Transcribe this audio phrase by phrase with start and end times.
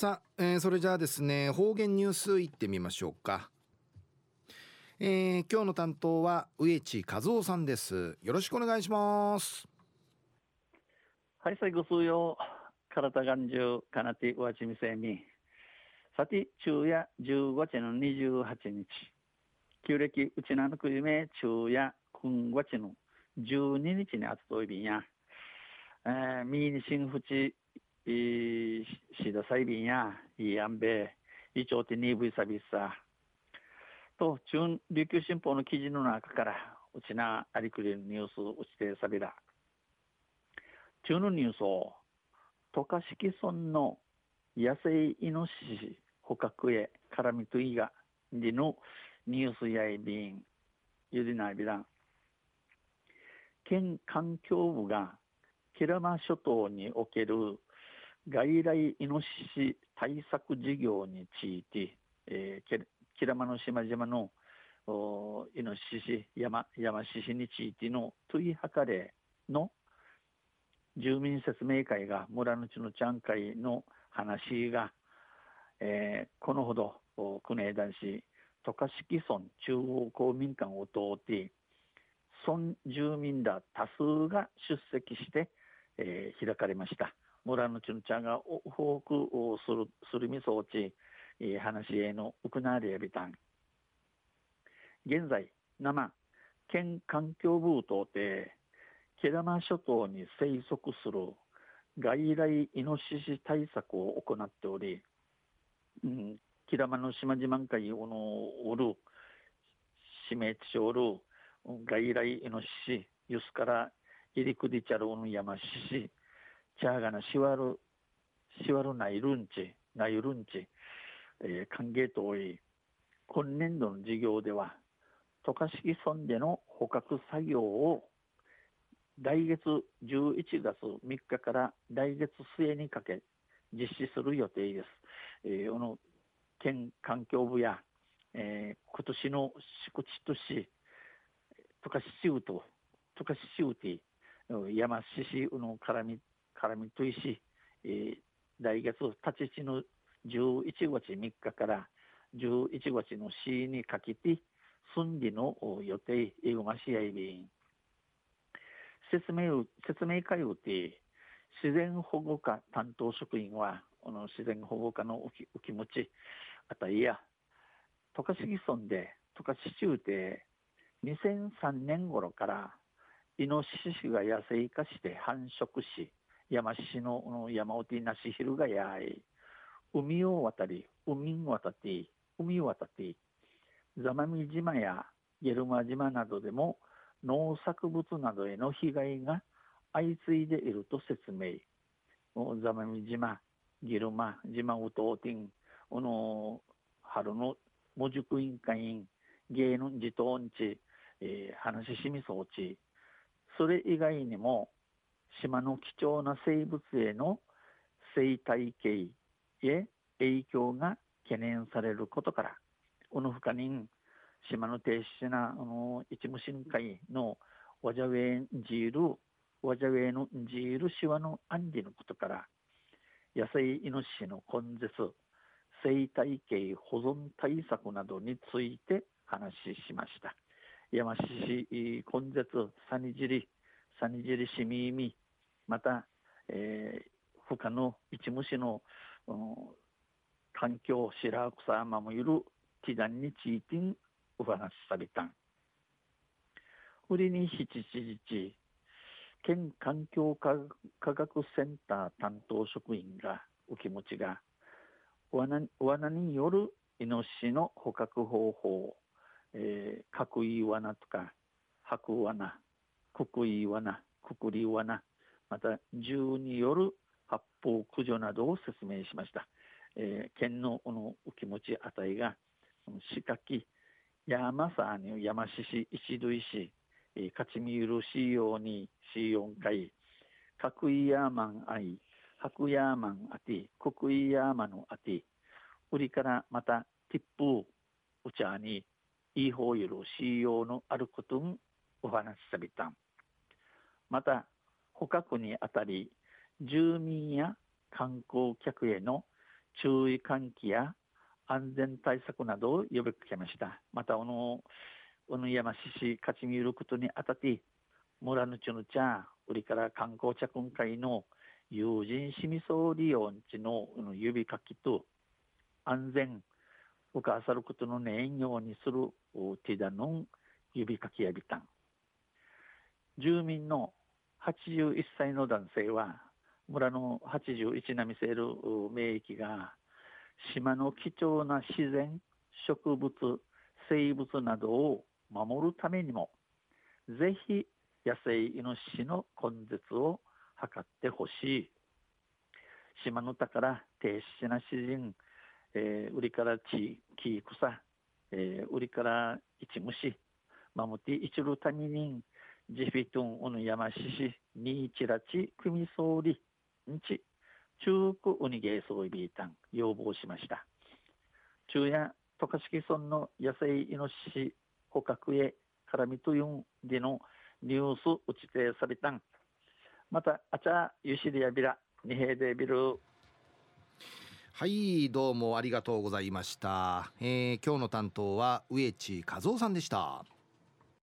[0.00, 3.50] さあ、えー、それじゃあですね方言ニュースいってみましょうか、
[4.98, 8.16] えー、今日の担当は植地和夫さんです。
[8.22, 9.68] よろしくお願いします。
[11.40, 12.38] はい最後数曜
[12.88, 15.22] 体がんじゅうかなてうわちみせみ。
[16.16, 18.86] さて昼夜15日の28日。
[19.86, 22.92] 旧暦うちなのくゆめ昼夜今月の
[23.38, 25.02] 12日にあつといびんや、
[26.06, 27.54] えー、みにしんふち
[28.06, 28.84] い
[29.22, 31.12] しださいびんやいやんべ
[31.54, 32.94] いちょうてにぶいさびさ
[34.18, 36.54] と中琉球新報の記事の中から
[36.94, 39.34] うちなありくりのニュースうちてさびら
[41.06, 41.92] 中のニュースを
[42.72, 43.98] 渡嘉敷村の
[44.56, 47.92] 野生イノシシ捕獲へ絡みといが
[48.32, 48.76] での
[49.26, 50.42] ニュースやいびん
[51.10, 51.84] ゆりないびら
[53.68, 55.12] 県環境部が
[55.76, 57.58] キラマ諸島における
[58.28, 62.80] 外来イノシシ対策事業について、えー、
[63.18, 64.30] キラマの島々の
[65.54, 69.14] イノシシ山山シシについての問い計れ
[69.48, 69.70] の
[70.96, 74.92] 住民説明会が村のちのちゃん会の話が、
[75.80, 76.94] えー、このほど
[77.42, 78.24] 国枝市
[78.64, 81.52] 渡嘉敷村中央公民館を通って
[82.46, 85.48] 村住民ら多数が出席して、
[85.98, 87.14] えー、開かれました。
[87.50, 89.14] 村のちのちゃんが多く
[89.66, 90.94] するするみそうち、
[91.40, 93.32] えー、話へのうくなりやびたん
[95.04, 95.46] 現在
[95.80, 96.12] 生
[96.68, 98.52] 県環境部等で
[99.20, 101.34] 毛玉諸島に生息する
[101.98, 105.02] 外来イノシシ対策を行っており、
[106.04, 106.36] うん、
[106.68, 108.16] 木玉の島々会をの
[108.70, 108.94] おる
[110.30, 111.18] 指名地おる
[111.84, 113.90] 外来イノシシユスから
[114.36, 116.10] 入りくりちゃるの山シシ
[116.80, 117.78] チャーガナシワル
[118.64, 120.66] シワルナイルンチナイルンチ、
[121.44, 122.58] えー、歓迎とおい
[123.26, 124.72] 今年度の事業では
[125.44, 128.04] 渡嘉敷村での捕獲作業を
[129.20, 129.60] 来月
[130.06, 133.20] 11月3日から来月末にかけ
[133.74, 134.86] 実施する予定です。
[135.44, 135.98] えー、この
[136.60, 137.78] 県環境部や、
[138.32, 139.52] えー、今年の
[139.84, 140.66] 宿地都市、十
[141.92, 142.64] 勝市ウと、
[143.18, 146.18] 十勝市ウティ、山市市の絡み、
[146.60, 147.40] 絡みといし、
[147.84, 148.18] えー、
[148.60, 149.82] 来月立ちの
[150.26, 151.88] 11月3日から
[152.34, 154.38] 11月の市にかけて、
[154.94, 157.48] 寸理の予定、英語が試合便。
[159.10, 161.00] 説明説明会をて
[161.62, 166.10] 自然保護課担当職員はこの自然保護課のおきお気持ち
[166.68, 167.18] あたいや
[168.16, 170.44] 十勝村で十勝州で
[171.04, 172.70] 2003年頃から
[173.38, 173.68] イノシ
[174.00, 176.10] シが野生化して繁殖し
[176.50, 179.22] 山市の山おてなしひるがやい。
[179.92, 182.04] 海を渡り海を渡って
[182.38, 183.16] 海を渡って
[183.98, 185.04] 座間味島や
[185.42, 186.76] ゲルマ島などでも
[187.24, 189.42] 農作物などへの被害が
[189.92, 191.58] 相次いでいると説明。
[192.62, 193.40] ザマミ島、
[193.82, 195.48] ギルマ、島ウトーティン、
[195.88, 196.60] この
[197.02, 197.56] 春の
[197.96, 199.04] 模熟委員会員、
[199.50, 200.78] 芸能自動んち、
[201.20, 202.78] えー、話しみ装置、
[203.58, 204.68] それ以外にも
[205.42, 207.38] 島の貴重な生物への
[208.14, 209.08] 生態系
[209.62, 209.86] へ
[210.18, 212.54] 影響が懸念されることから、
[213.10, 213.86] この他に
[214.50, 217.38] 島の停止なあの一無深海の
[217.82, 219.16] ワジャウェンジール
[219.62, 222.46] ワジャウェイのジールシワの暗示のことから
[223.36, 224.90] 野生イノシシの根絶
[225.84, 229.52] 生態系保存対策などについて話
[229.86, 230.34] しました。
[230.92, 231.22] 山獅
[231.70, 232.48] 子根絶
[232.90, 233.48] サニジリ
[234.00, 235.14] サニジリシミイミ
[235.68, 236.06] また、
[236.48, 238.80] えー、他の一虫の、
[239.28, 239.54] うん、
[240.54, 242.24] 環境白草守る
[242.86, 243.76] 祈願について
[244.38, 245.32] お話しされたん。
[247.10, 248.54] 売りに七七日、
[249.42, 250.56] 県環境科
[251.12, 254.40] 学センター担当職員が、お気持ちが、
[255.30, 258.96] 罠罠によるイノシシの捕獲方法、
[259.54, 261.32] えー、角い罠とか、
[261.82, 262.58] 白罠、
[263.12, 265.02] くくい罠、くくり罠、
[265.48, 266.92] また銃による
[267.26, 269.46] 発砲駆除などを説明しました。
[269.96, 272.36] えー、県のこのお気持ち値が、
[273.14, 273.66] 仕掛け、
[274.26, 276.72] 山さに山獅子石類市、
[277.36, 279.92] 勝ち見るしようにし四回、
[280.58, 281.98] 角井ヤーマン愛、
[282.38, 285.24] 白ヤーマンあて、国井ヤーマのあて、
[285.90, 287.66] 売りからまたティップ
[288.24, 288.84] うちゃに、
[289.34, 291.58] いい方ゆるしようのあることん
[292.02, 292.94] お話しさびたん。
[294.08, 294.46] また、
[294.92, 296.10] 捕獲にあたり、
[296.60, 297.56] 住民や
[297.90, 299.24] 観光客への
[299.82, 300.94] 注意喚起や
[301.46, 303.80] 安全対策などを呼びかけました。
[303.92, 304.62] また、あの、
[305.28, 307.62] 小野山市勝ち見ることにあたって、
[308.20, 311.24] 村のちぬちゃ、売りから観光着今回の
[311.70, 315.04] 友人市民総理用地の指かきと、
[315.84, 316.42] 安全、
[317.14, 319.08] うかさることのねようにする
[319.64, 320.24] ティダの
[320.74, 321.62] 指かきやびたん。
[323.20, 323.92] 住民の
[324.46, 326.20] 81歳の男性は、
[326.68, 328.46] 村の81並みせる
[328.92, 329.74] 名域が、
[330.54, 332.20] 島の貴重な自然、
[332.66, 333.10] 植物、
[333.88, 336.30] 生物などを守るためにも、
[337.08, 337.66] ぜひ
[338.06, 340.20] 野生イノシシの根絶を
[340.60, 341.70] 図ってほしい。
[343.04, 345.14] 島の宝、低視な詩人、
[345.74, 347.80] えー、売りから地、木草、
[348.32, 350.16] えー、売りから一虫、
[350.74, 352.22] 守って一るために、
[352.72, 356.40] ジフィトン、オヌヤマシシ、ニーチラチ、クミソーリ、
[356.88, 357.20] ンチ、
[357.84, 360.64] 中国ウニゲーソイビータン、要望しました。
[361.72, 364.54] 中夜、渡嘉敷村の野生イノシシ
[364.88, 365.54] 捕獲へ
[365.92, 367.20] 絡みというんでの
[367.60, 369.20] ニュース打ち定されたん。
[370.12, 373.00] また、あちゃ、ゆしりやびら、二平でビル。
[374.52, 380.22] はいどうもありがとうございました、えー、今日の担当は植地和夫さんでした